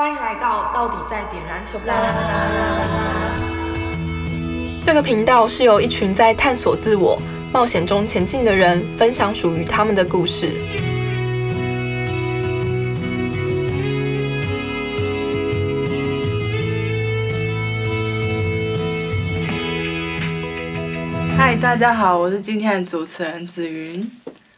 [0.00, 1.92] 欢迎来到到底在点燃什么？
[4.80, 7.20] 这个频道是由一群在探索自我、
[7.52, 10.52] 冒险中前进的人分享属于他们的故事。
[21.36, 24.08] 嗨，大家好，我是今天的主持人子云。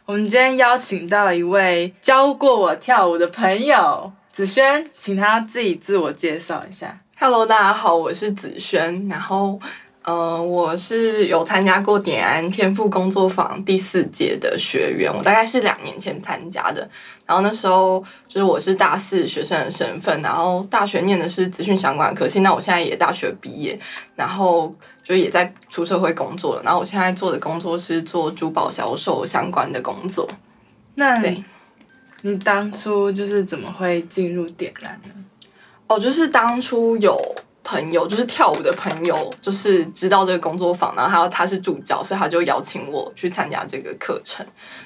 [0.05, 6.97] 我们今天邀请到一位教过我跳舞的朋友子轩，请他自己自我介绍一下。
[7.19, 9.05] Hello，大家好，我是子轩。
[9.09, 9.59] 然后，
[10.03, 16.89] 呃，我是有参加过点安天赋工作坊第四届的学员，我大概是两年前参加的。
[17.25, 22.39] 然后那时候就是我是大四学生的身份，然后大学念的是资讯相关的科系。
[22.39, 23.77] 那我现在也大学毕业，
[24.15, 24.73] 然后
[25.03, 26.63] 就也在出社会工作了。
[26.63, 30.25] 然后我现在做的工作是做珠宝销售相关的工作。
[30.95, 31.43] 那对
[32.21, 35.13] 你当初就是怎么会进入点燃呢？
[35.87, 37.19] 哦，就是当初有
[37.63, 44.45] 朋友，就是跳舞的朋友，就是知道这个工作坊，然后还有他是助教，所以他就邀请我去参加这个课程。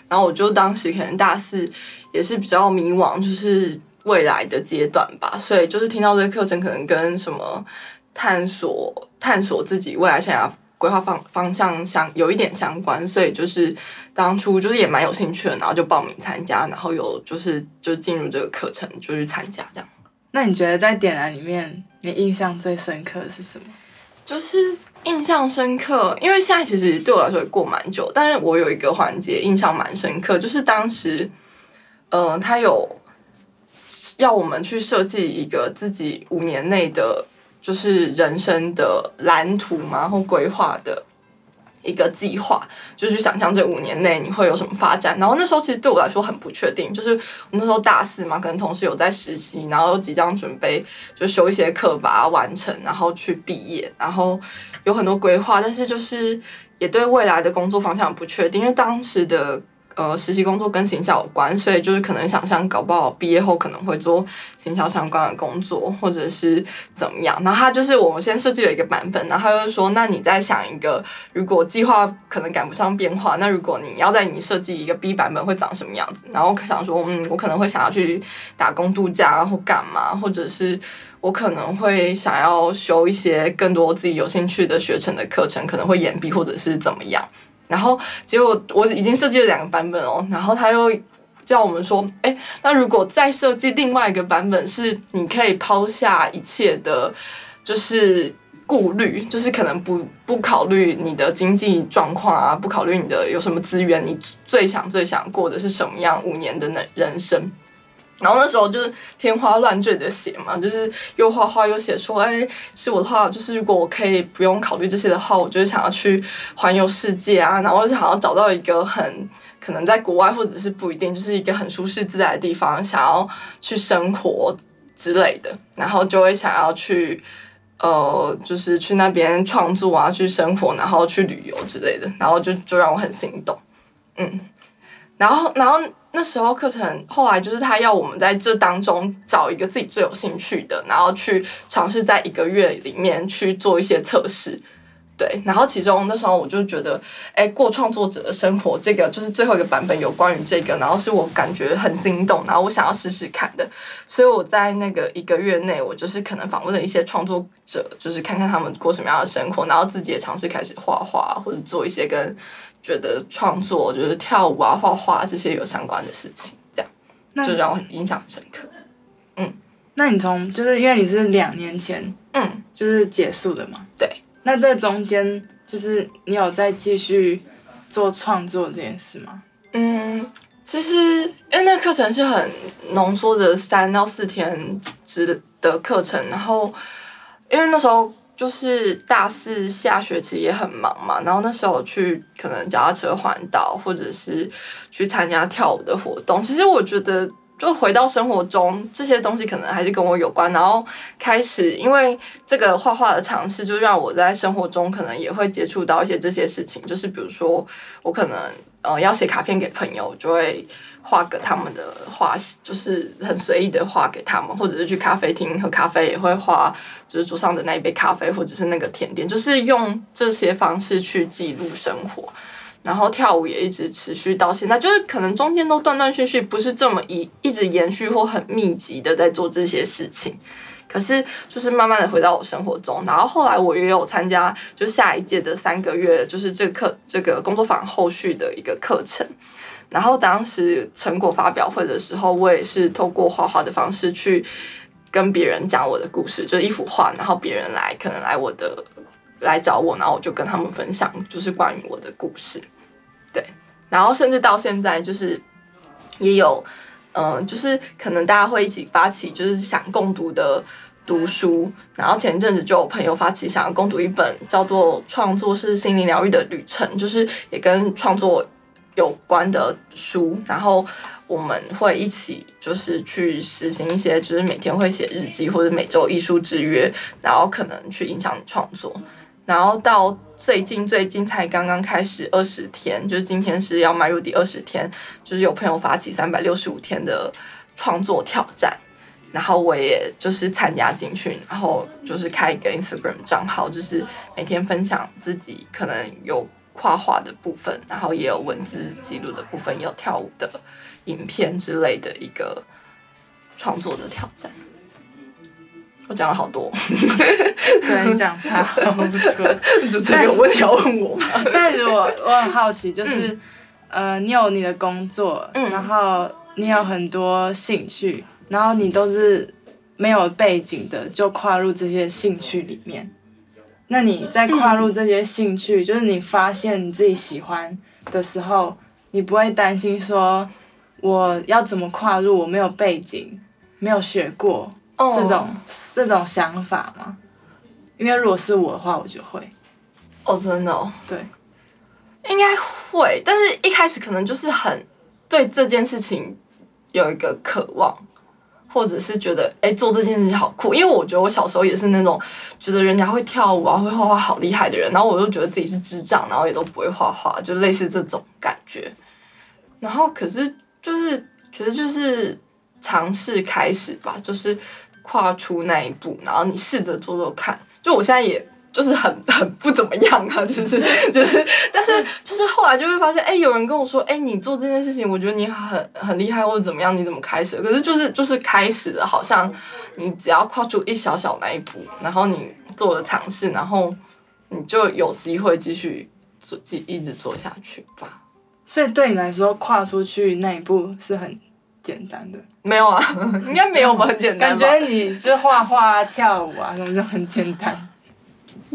[0.09, 1.69] 然后我就当时可能大四
[2.11, 7.63] 也是比较迷惘，就是未来的阶段吧，所以就是听到这个课程，可能跟什么
[8.13, 10.49] 探索探索自己未来生涯
[10.85, 13.75] 规划方方向相有一点相关，所以就是
[14.13, 19.89] 当初就是也蛮有兴趣的，然后就报名参加，然后有就是就进入这个课程，就去参加这样。
[20.29, 23.65] 那你觉得在点燃里面，你印象最深刻的是什么？
[24.23, 31.27] 就是印象深刻，因为现在其实对我来说也过蛮久，但是我有一个环节印象蛮深刻，就是当时，
[32.09, 32.87] 呃，他有
[34.17, 37.25] 要我们去设计一个自己五年内的，
[37.65, 41.03] 就是人生的蓝图嘛，然后规划的
[41.81, 42.61] 一个计划，
[42.95, 45.17] 就去想象这五年内你会有什么发展。
[45.17, 47.15] 然后那时候其实对我来说很不确定，就是
[47.49, 50.85] 我那时候大四嘛，可能同时有在实习，然后即将准备
[51.15, 54.39] 就修一些课把它完成，然后去毕业，然后
[54.83, 56.39] 有很多规划，但是就是
[56.77, 59.59] 也对未来的工作方向不确定，因为当时的。
[59.95, 64.25] 呃，实习工作跟行销有关，所以就是可能想象搞不好毕业后可能会做
[64.57, 66.63] 行销相关的工作，或者是
[66.93, 67.41] 怎么样。
[67.43, 76.25] 然后他就是我们先设计了一个版本，然后他就说，那你再想一个，如果计划可能赶不上变化，那如果你要在你设计一个 B 版本会长什么样子？
[76.33, 78.21] 然后想说，嗯，我可能会想要去
[78.57, 80.77] 打工度假或干嘛，或者是
[81.21, 87.25] 我可能会想要修一些更多自己有兴趣的学程的课程，可能会延毕或者是怎么样。
[87.67, 90.91] 然后结果我已经设计了两个版本哦，然后他又
[91.43, 97.13] 叫我们说，哎，那如果再设计另外一个版本，是你可以抛下一切的，
[97.63, 98.33] 就是
[98.65, 107.51] 顾虑，就是可能不不考虑你的经济状况啊，不考虑你的有什么资源，你最想最想过的是什么样五年的人人生。
[108.19, 116.23] 然后那时候就是天花乱坠的写嘛，就是又画画又写说，哎，是我的话，就是如果我可以不用考虑这些的话，我就是想要去
[116.55, 123.27] 环游世界啊，然后就想要找到一个很可能在国外或者是不一定，就是一个很舒适自在的地方，想要
[123.59, 124.55] 去生活
[124.95, 127.21] 之类的，然后就会想要去，
[127.79, 133.57] 呃，就是去那边创作啊，去生活，然后去旅游之类的，然后就就让我很心动，
[134.15, 134.39] 嗯，
[135.17, 135.79] 然后然后。
[136.17, 144.57] 那时候课程后来就是他要我们在这当中找一个自己最有兴趣的，然后去尝试在一个月里面去做一些测试，
[145.17, 145.41] 对。
[145.43, 147.01] 然后其中那时候我就觉得，
[147.33, 153.67] 哎，过创作者的生活这个就是最后一个版本有关于这个，然后是我感觉很心动，然后我想要试试看的。
[154.07, 162.33] 所以我在那个一个月内，我就是可能访问了一些创作者，就是看看他们过什么样的生活，然后自己也尝试开始画画或者做一些跟。
[162.85, 168.67] 觉得创作就是跳舞啊、画画这些有相关的事情，这样就让我印象很深刻。
[169.37, 169.51] 嗯，
[169.95, 173.87] 那你从就是因为你是两年前嗯就是结束的嘛？
[173.97, 174.07] 对。
[174.43, 177.41] 那这中间就是你有在继续
[177.89, 179.41] 做创作这件事吗？
[179.71, 180.23] 嗯，
[180.63, 182.51] 其实因为那课程是很
[182.91, 186.71] 浓缩的三到四天之的课程，然后
[187.49, 188.13] 因为那时候。
[188.35, 194.49] 就是大四下学期也很忙嘛，然后那时候去可能脚踏车环岛，或者是
[194.91, 196.41] 去参加跳舞的活动。
[196.41, 200.51] 其实我觉得，就回到生活中，这些东西可能还是跟我有关。
[200.51, 200.85] 然后
[201.17, 206.81] 开始因为这个画画的尝试，就让我在生活中可能也会接触到一些这些事情。
[206.85, 207.65] 就是比如说，
[208.03, 208.37] 我可能
[208.81, 210.67] 呃要写卡片给朋友，就会。
[211.07, 216.75] 画个他们的画，就是很随意的画给他们，或者是去咖啡厅喝咖啡也会画，
[217.07, 222.27] 就是桌上的那一杯咖啡或者是那个甜点，就是用这些方式去记录生活。
[222.81, 230.35] 然后跳舞也一直持续到现在，就是可能中间都断断续续，不是这么一一直延续或很密集的在做这些事情。
[230.87, 239.27] 可是就是慢慢的回到我生活中，然后后来我也有参加就下一届的三个月，就是这课这个工作坊后续的一个课程。
[239.89, 244.45] 然后当时成果发表会的时候，我也是透过画画的方式去
[245.11, 248.83] 跟别人讲我的故事，就是一幅画，然后别人来可能来我的
[249.39, 252.61] 来找我，然后我就跟他们分享就是关于我的故事。
[253.31, 253.43] 对，
[253.89, 255.41] 然后甚至到现在就是
[256.19, 256.63] 也有。
[257.17, 260.61] 嗯，就是可能大家会一起发起，就是想共读的
[261.05, 261.71] 读书。
[261.95, 268.45] 然后前一阵子就有朋友发起想要共读一本叫做《创作是心灵疗愈的旅程》，就是也跟创作
[268.95, 270.39] 有关的书。
[270.45, 270.85] 然后
[271.27, 278.95] 我们会一起就是去实行一些，就是每天会写日记或者每周艺术之约，然后可能去影响创作。
[279.45, 284.89] 然后到最近最近才刚刚开始二十天，就是今天是要迈入第二十天，
[285.23, 287.31] 就是有朋友发起三百六十五天的
[287.75, 288.75] 创作挑战，
[289.31, 294.03] 然后我也就是参加进去，然后就是开一个 Instagram 账号，就是
[294.35, 300.49] 每天分享自己可能有画画的部分，然后也有文字记录的部分，也有跳舞的
[301.05, 302.61] 影片之类的一个
[303.55, 304.51] 创作的挑战。
[306.07, 306.71] 我讲了好多，
[307.81, 309.07] 对你讲差好多。
[309.89, 311.27] 主持人有问题要问我吗？
[311.51, 313.35] 但是我我很好奇，就是
[313.87, 319.51] 呃，你有你的工作，然后你有很多兴趣，然后你都是
[319.97, 323.09] 没有背景的，就跨入这些兴趣里面。
[323.87, 327.77] 那你在跨入这些兴趣，就是你发现你自己喜欢
[328.11, 328.75] 的时候，
[329.11, 330.49] 你不会担心说
[331.01, 332.37] 我要怎么跨入？
[332.37, 333.39] 我没有背景，
[333.79, 334.71] 没有学过。
[334.97, 335.49] 这种
[335.93, 337.17] 这种想法吗？
[337.97, 339.41] 因为如果是我的话，我就会。
[340.23, 340.89] 哦，真的哦。
[341.05, 341.19] 对，
[342.29, 344.87] 应该会，但是一开始可能就是很
[345.27, 346.37] 对这件事情
[346.93, 347.93] 有一个渴望，
[348.75, 350.73] 或者是觉得哎做这件事情好酷。
[350.73, 352.19] 因为我觉得我小时候也是那种
[352.59, 358.93] 觉得人家会跳舞啊、会画画好厉害的人，然后我就觉得自己是智障，然后也都不会画画，就类似这种感觉。
[359.79, 362.37] 然后可是就是，其实就是
[362.81, 364.57] 尝试开始吧，就是。
[365.07, 367.59] 跨出那一步，然后你试着做做看。
[367.79, 368.43] 就我现在也
[368.75, 370.77] 就是很 很不怎么样啊， 就是
[371.13, 371.41] 就是，
[371.71, 377.55] 但是 就是后来就会发现，哎，有人跟我说，哎，你做这件事情，我觉得你很很厉害，或者怎么样，你怎么开始？
[377.61, 379.49] 可是就是就是开始了，好像
[379.95, 383.95] 你只要跨出一小小那一步，然后你做了尝试，然后
[384.49, 386.09] 你就有机会继续
[386.41, 388.19] 做，继一直做下去吧。
[388.65, 391.39] 所以对你来说，跨出去那一步是很。
[391.85, 392.99] 简单的没有啊，
[393.45, 394.07] 应该没有吧？
[394.07, 394.49] 很简单。
[394.49, 397.79] 感觉你就画画、跳舞啊，什么就很简单。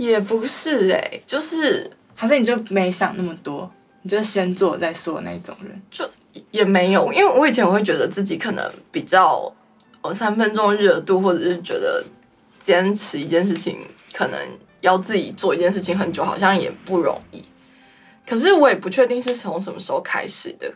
[0.03, 3.71] 也不是哎，就是还是你就没想那么多，
[4.03, 5.81] 你就先做再说那种人。
[5.91, 6.09] 就
[6.51, 9.53] 也没有，因为我以前我会觉得自己可能比较
[10.03, 12.03] 呃三分钟热度，或者是觉得
[12.59, 13.79] 坚持一件事情，
[14.13, 14.39] 可能
[14.81, 17.43] 要自己做一件事情很久，好像也不容易。
[18.27, 20.73] 可是我也不确定是从什么时候开始的。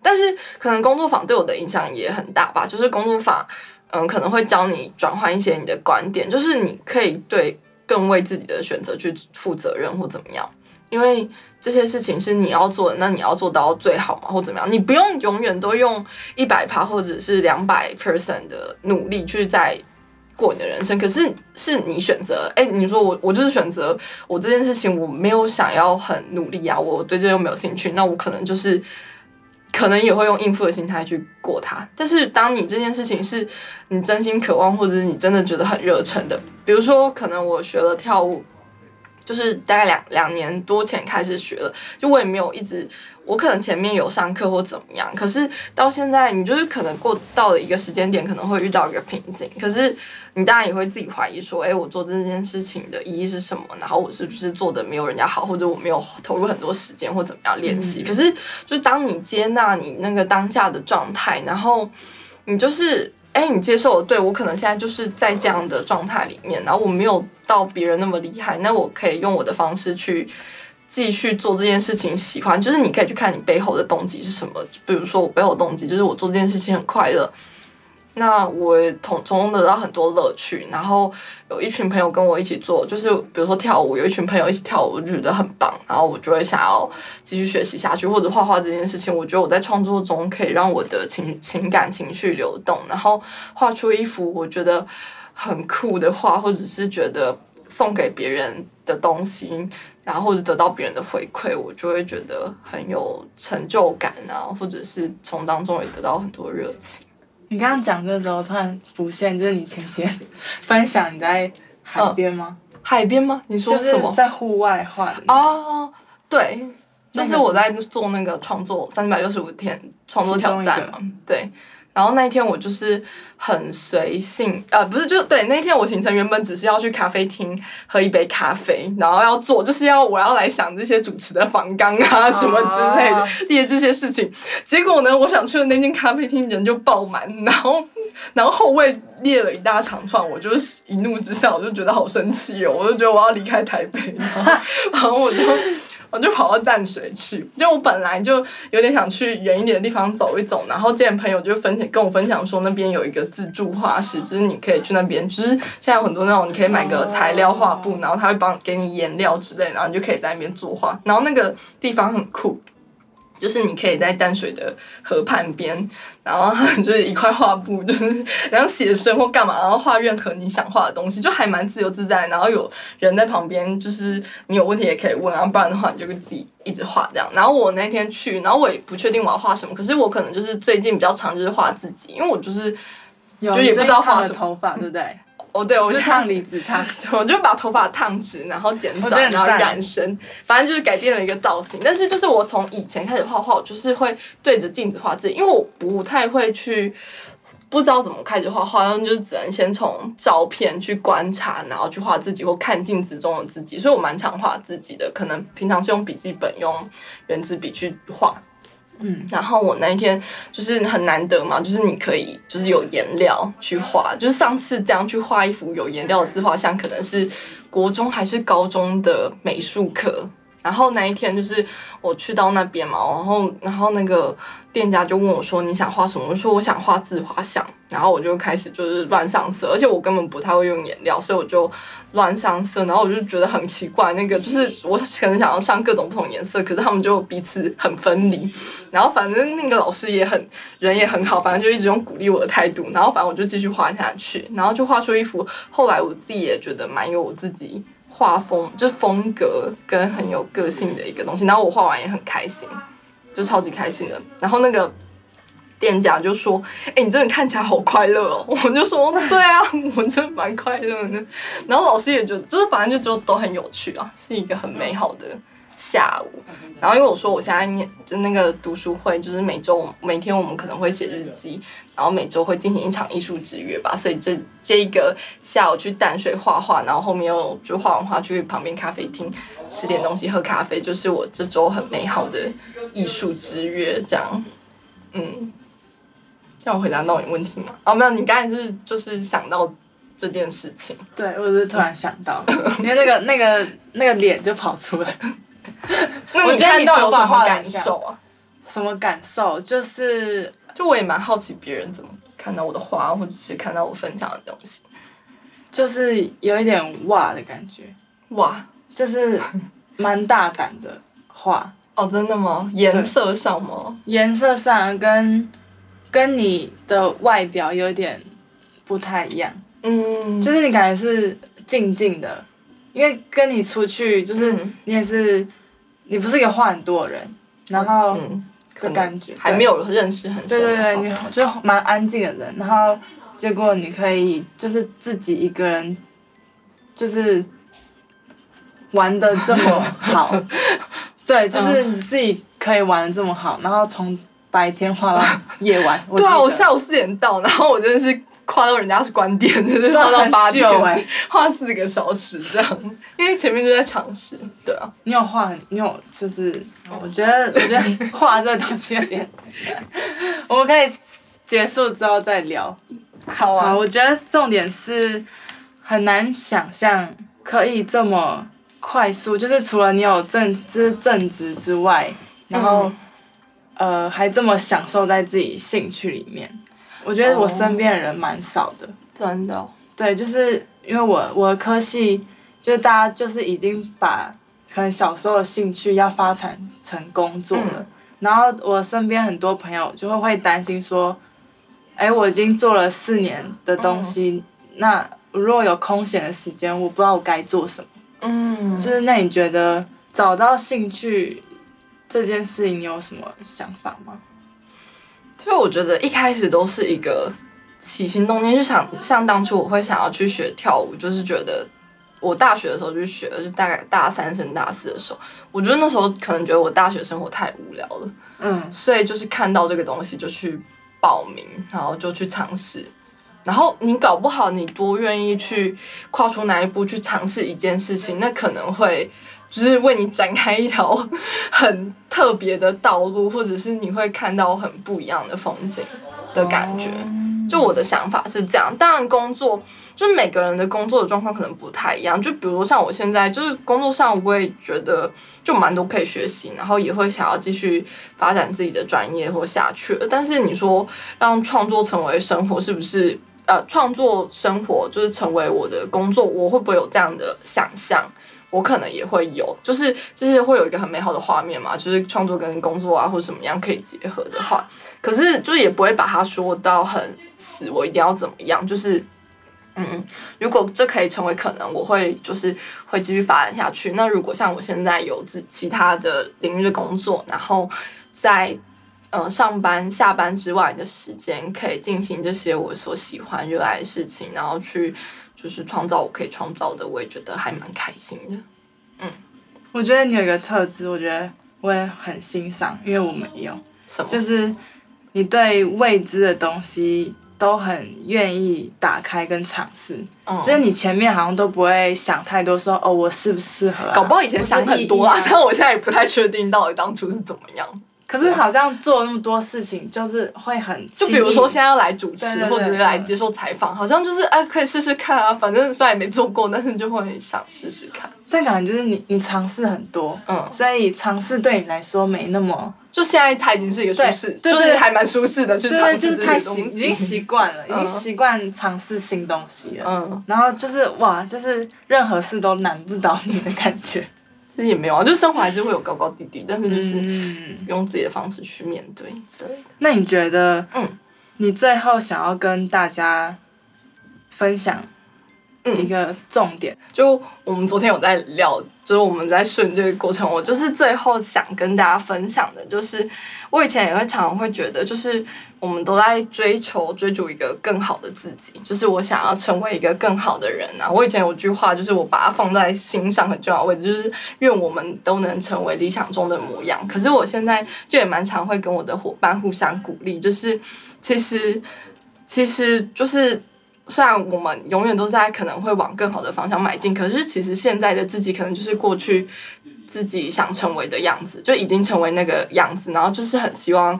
[0.00, 3.44] 但是可能工作坊对我的影响也很大吧，就是工作坊，
[3.90, 10.48] 嗯，可能会教你转换一些你的观点，就是你可以对更为自己的选择去负责任或怎么样，
[10.90, 11.28] 因为
[11.60, 16.04] 这些事情是你要做的，那你要做到最好嘛，或怎么样，你不用永远都用
[16.36, 19.76] 一百趴或者是两百 percent 的努力去在
[20.36, 28.80] 过你的人生，可是是你选择，哎，你说我我就是选择我这件事情我没有想要很努力啊，我对这又没有兴趣，那我可能就是。
[29.72, 33.46] 可能也会用应付的心态去过它，但是当你这件事情是
[33.88, 38.42] 你真心渴望，或者是你真的觉得很热忱的，比如说，可能我学了跳舞，
[39.24, 42.88] 就是大概两两年多前开始学了，就我也没有一直。
[43.28, 49.46] 我可能前面有上课或怎么样，可是到现在你就是可能过到了一个时间点，可能会遇到一个瓶颈。
[49.60, 49.94] 可是
[50.32, 53.64] 你当然也会自己怀疑说，哎，我做这件事情的意义是什么？
[53.78, 58.02] 然后我是不是做的没有人家好，或者我没有投入很多时间或怎么样练习？
[58.02, 58.32] 可是
[58.64, 61.90] 就是当你接纳你那个当下的状态，然后
[62.46, 70.26] 你就是哎，你接受了，对我可能现在就是在这样的状态里面，然后我没有到别人那么厉害，那我可以用我的方式去。
[70.88, 74.54] 继续做这件事情，喜欢就是你可以去看你背后的动机是什么。
[74.86, 77.30] 比如说我背后动机就是我做这件事情很快乐，
[78.14, 80.66] 那我从从中得到很多乐趣。
[80.70, 81.12] 然后
[81.50, 85.72] 有一群朋友跟我一起做，就是比如说跳舞，有一群朋友一起跳舞，我觉得很棒。
[85.86, 86.90] 然后我就会想要
[87.22, 94.86] 继续学习下去，或者画画这件事情，我觉得我在创作中可以让我的情情感情绪流动，然后画出一幅我觉得
[95.34, 97.36] 很酷的画，或者是觉得。
[97.68, 99.68] 送给别人的东西，
[100.02, 107.06] 然后或者得到别人的回馈，我就会觉得很有成就感啊，或者是从当中也得到很多热情。
[107.48, 110.08] 你刚刚讲的时候，突然浮现，就是你前天
[110.60, 111.50] 分享你在
[111.82, 112.56] 海边吗？
[112.82, 113.42] 海边吗？
[113.46, 114.12] 你说就是什么？
[114.12, 115.22] 在户外画的。
[115.28, 115.92] 哦，
[116.28, 116.66] 对，
[117.12, 121.50] 就是我在做那个创作三百六十五天创作挑战嘛，对。
[121.98, 123.02] 然后那一天我就是
[123.36, 134.30] 很随性，呃，不是，就对那一天我行程原本只是要去咖啡厅喝一杯咖啡，然后要做就是要我要来想这些主持的访纲啊什么之类的哦列这些事情。
[134.64, 137.84] 结果呢，我想去的那间咖啡厅人就爆满，然后
[138.32, 144.52] 然后后位列了一大长串，我就是一怒之下我就觉得好生气哦，我就觉得我要离开台北，然后
[144.92, 145.38] 然后我就。
[146.10, 162.60] 我就跑到淡水去，就我本来就有点想去远一点的地方走一走，然后见朋友就分享跟我分享说那边有一个自助画室，就是你可以去那边，就是现在有很多那种你可以买个材料画布，然后他会帮给你颜料之类，然后你就可以在那边作画，然后那个地方很酷。
[163.38, 165.88] 就是你可以在淡水的河畔边，
[166.22, 172.28] 然后就是一块画布，就是然后写生或干嘛，然后画任何你想画的东西，就还蛮自由自在。
[172.28, 177.28] 然后有人在旁边，就是你有问题也可以问，然后不然的话你就自己一直画这样。
[177.32, 182.76] 然后我那天去，然后我也不确定我要画什么，可是我可能就是最近比较常就是画自己，因为我就是
[183.40, 185.18] 有就也不知道画什么头发，对不对？
[185.52, 186.84] 哦，对我烫离子烫。
[187.12, 191.80] 我就把头发烫直，然后剪短，然后染深，反正就是改变了一个造型。
[191.82, 196.94] 但是就是我从以前开始画画，我就是会对着镜子画自己，因为我不太会去。
[197.70, 205.10] 不知道怎么开始画画，然后就是只能先从照片去观察，然后去画自己或看镜子中的自己，所以我蛮常画自己的。
[205.14, 206.74] 可能平常是用笔记本、用
[207.26, 208.34] 圆珠笔去画，
[209.00, 217.28] 嗯，然后我那一天就是很难得嘛，就是你可以就是有颜料去画，就是上次这样去画一幅有颜料的自画像，可能是
[217.70, 220.28] 国中还是高中的美术课。
[220.62, 221.64] 然后那一天就是
[222.00, 224.36] 我去到那边嘛，然后然后那个
[224.72, 226.26] 店家就问我说你想画什么？
[226.28, 231.70] 我说我想画自画像，然后我就开始就是乱上色，而且我根本不太会用颜料，所以我就
[232.12, 238.50] 乱上色，然后我就觉得很奇怪，那个就是我可能想要上各种不同颜色，可是他们就彼此很分离，
[238.90, 240.48] 然后反正那个老师也很
[240.78, 247.82] 人也很好，反正就一直用鼓励我的态度，然后反正我就继续画下去，然后就画出一幅后来我自己也觉得蛮有我自己
[248.18, 252.68] 画风，就是风格跟很有个性的一个东西，然后我画完也很开心，
[253.32, 254.92] 就超级开心的，然后那个。
[255.80, 256.60] 店家就说
[256.96, 259.60] ：“哎、你这人看起来好快乐哦！”我就说：“对啊，
[259.94, 261.24] 我真的蛮快乐的。”
[261.68, 265.24] 然后老师也觉得，就是反正就觉得都很有趣啊，是一个很美好的
[265.78, 266.42] 下午。
[266.80, 271.60] 然后因为我说我现在念就那个读书会，就是每周每天我们可能会写日记，
[271.94, 279.32] 然后每周会进行一场艺术之约吧，所以这这一个下午去淡水画画，然后后面又就画完画去旁边咖啡厅
[279.68, 282.50] 吃点东西喝咖啡，就是我这周很美好的
[282.92, 284.44] 艺术之约，这样，
[285.12, 285.52] 嗯。
[286.60, 287.66] 这样我回答到你问题吗？
[287.84, 289.72] 哦，没有，你刚才是就是想到
[290.16, 292.44] 这件事情，对，我是突然想到，
[292.80, 295.16] 因为那个那个那个脸就跑出来，
[296.34, 298.18] 那你我觉得看到有什么感受啊？
[298.66, 299.60] 什么感受？
[299.60, 304.82] 就是就我也蛮好奇别人怎么看到我的画，或者是看到我分享的东西。
[305.70, 307.82] 就是有一点哇的感觉，
[308.30, 309.40] 哇，就是
[309.96, 312.70] 蛮大胆的画，哦，真的吗？
[312.74, 313.98] 颜色上吗？
[314.06, 315.46] 颜色上跟
[316.10, 318.20] 跟你的外表有点
[318.86, 322.42] 不太一样，嗯，就是你感觉是静静的，
[322.94, 325.46] 因为跟你出去就是嗯你也是，
[326.08, 327.34] 你不是一个话很多的人，
[327.68, 328.18] 然后
[328.80, 332.98] 的感觉还没有认识很深对对对，你就蛮安静的人，然后
[333.36, 335.96] 结果你可以就是自己一个人，
[336.94, 337.44] 就是
[338.92, 340.34] 玩的这么好，
[341.26, 344.18] 对，就是你自己可以玩的这么好，然后从
[344.50, 345.22] 白天画到
[345.60, 348.18] 夜晚，对啊，我下午四点到，然后我真的是
[348.50, 352.80] 夸到人家是关店， 就是画到八点久欸， 画四个小时这样，
[353.18, 359.28] 因为前面就在尝试，对啊，你有画很，你有就是，我觉得我觉得画这个东西有点，
[360.48, 360.90] 我们可以
[361.44, 362.74] 结束之后再聊。
[363.26, 365.22] 啊，好啊，我觉得重点是
[365.82, 367.06] 很难想象
[367.42, 368.46] 可以这么
[368.80, 372.10] 快速，就是除了你有正就是正职之外，
[372.48, 372.96] 然后、嗯。
[373.78, 376.50] 呃还这么享受在自己兴趣里面。
[377.08, 379.56] 我觉得我身边的人蛮少的，真的。
[379.56, 382.22] 哦，对，就是因为我我的科系
[382.60, 384.30] 就是大家就是已经把
[384.70, 387.86] 可能小时候的兴趣要发展成工作了，嗯。
[388.20, 391.16] 然后我身边很多朋友就会会担心说，
[391.96, 394.44] 哎，我已经做了四年的东西，
[394.76, 397.88] 那如果有空闲的时间，我不知道我该做什么。
[398.20, 401.42] 嗯，就是那你觉得找到兴趣
[402.06, 404.20] 这件事情，你有什么想法吗？
[405.38, 407.32] 就我觉得一开始都是一个
[407.80, 411.66] 起心动念，就想像当初我会想要去学跳舞，就是觉得
[412.20, 415.18] 我大学的时候就学了，就大概大三升大四的时候，
[415.52, 420.60] 我觉得那时候可能觉得我大学生活太无聊了，嗯，所以就是看到这个东西就去
[421.00, 422.84] 报名，然后就去尝试。
[423.44, 425.74] 然后你搞不好，你多愿意去
[426.10, 429.10] 跨出哪一步去尝试一件事情，那可能会
[429.50, 430.94] 就是为你展开一条
[431.50, 435.84] 很特别的道路，或者是你会看到很不一样的风景
[436.34, 436.90] 的感觉。
[437.48, 439.58] 就我的想法是这样，当然工作
[439.94, 442.20] 就是每个人的工作的状况可能不太一样。
[442.20, 445.10] 就比如像我现在就是工作上，我也觉得
[445.42, 447.82] 就蛮多可以学习，然后也会想要继续
[448.18, 449.98] 发展自己的专业或下去。
[450.10, 450.86] 但是你说
[451.18, 453.18] 让创作成为生活，是不是？
[453.46, 458.06] 呃，创作生活就是成为我的工作，我会不会有这样的想象？
[458.50, 464.66] 我可能也会有，就是就是会有一个很美好的画面嘛，就是创作跟工作啊或者什么样可以结合的话，
[465.00, 468.66] 可是就也不会把它说到很死，我一定要怎么样？
[468.66, 469.04] 就是
[469.74, 470.04] 嗯，
[470.38, 473.92] 如果这可以成为可能，我会就是会继续发展下去。
[473.92, 477.68] 那如果像我现在有自其他的领域的工作，然后
[478.18, 478.56] 在。
[479.10, 484.94] 呃，上班、下班之外的时间，可以进行这些我所喜欢、热爱的事情，然后去
[485.40, 488.36] 就是创造我可以创造的，我也觉得还蛮开心的。
[488.98, 489.08] 嗯，
[489.70, 491.30] 我觉得你有一个特质，我觉得
[491.60, 494.10] 我也很欣赏，因为我没有，什么？
[494.10, 494.52] 就是
[495.12, 507.64] 你对未知的东西都很愿意打开跟尝试，嗯就是你前面好像都不会想太多，说哦我适不适合、啊，搞不好以前想很多啊，但我现在也不太确定到底当初是怎么样。
[508.08, 518.10] 可是好像做那么多事情，就是会很就比如说现在要来主持对对对或者是来接受采访，好像就是哎可以试试看啊，反正虽然也没做过，但是就会想试试看。
[518.30, 526.62] 但感觉就是你你尝试很多，嗯，所以尝试对你来说没那么，就现在他已经是一个舒适，就是还蛮舒适的去尝试就是太这些东西。
[526.62, 529.84] 习已经习惯了，已经嗯习惯尝试新东西了。
[529.86, 534.06] 嗯，然后就是哇，就是任何事都难不倒你的感觉。
[534.66, 539.64] 也没有啊，就生活还是会有高高低低，但是就是嗯，用自己的方式去面对之类的。
[539.78, 540.88] 那你觉得，嗯，
[541.36, 543.36] 你最后想要跟大家
[544.30, 544.82] 分享
[545.76, 546.76] 一，个重点？
[546.92, 553.08] 就我们昨天有在聊，就是我们在顺这个过程，我就是最后想跟大家分享的，就是
[553.50, 555.24] 我以前也会常常会觉得，就是
[555.60, 560.90] 我们都在追求追逐一个更好的自己，就是我想要成为一个更好的人啊。
[560.90, 566.86] 我以前有句话，就是我把它放在心上很重要位置，就是愿我们都能成为理想中的模样。
[566.86, 570.60] 可是我现在就也蛮常会跟我的伙伴互相鼓励，就是
[571.00, 571.60] 其实
[572.26, 573.42] 其实就是。
[573.88, 579.26] 虽然我们永远都在可能会往更好的方向迈进，可是其实现在的自己可能就是过去
[579.90, 583.98] 自己想成为的样子，就已经成为那个样子，然后就是很希望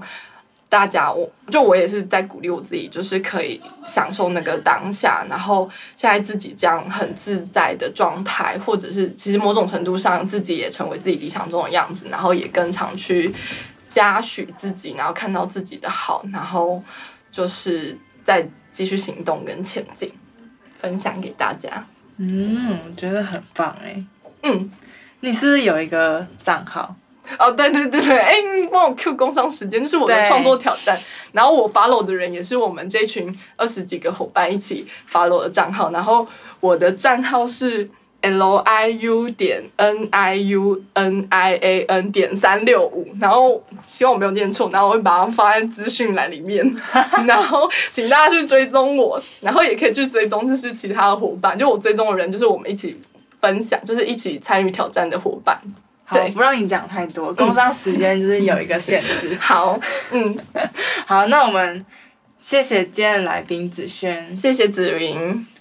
[0.68, 13.35] 大家，我就我也是在鼓励我自己，就是可以享受那个当下，然后现在自己这样很自在的状态，或者是其实某种程度上自己也成为自己理想中的样子，然后也更常去
[13.88, 16.83] 嘉许自己，然后看到自己的好，然后
[17.31, 18.46] 就是在
[18.78, 20.08] 继续行动跟前进，
[20.78, 21.84] 分享给大家。
[22.18, 24.00] 嗯，我觉得很棒哎。
[24.44, 24.70] 嗯，
[25.18, 26.94] 你是不是有一个账号？
[27.40, 30.96] 哦，对对对对，哎，你帮我 Q 工商时间，就是我的创作挑战。
[31.32, 35.90] 然后我 follow 的人也是我们这群二十几个伙伴一起 follow 的账号。
[35.90, 36.24] 然后
[36.60, 43.07] 我的账号是 L I U 点 N I U N I A N 点三六五。
[43.20, 46.64] 然后希望我没有念错，然后我会把它放在资讯栏里面。
[47.26, 53.00] 然后请大家去追踪我，然后也可以去追踪就是其他的伙伴，就我追踪的人就是我们一起
[53.40, 55.57] 分享，就是一起参与挑战的伙伴。
[56.04, 59.37] 好，对不让你讲太多，工商时间就是有一个限制。
[59.40, 59.78] 好，
[60.11, 60.37] 嗯。
[61.07, 61.85] 好，那我们
[62.38, 65.46] 谢谢今天的来宾子轩，谢谢子云，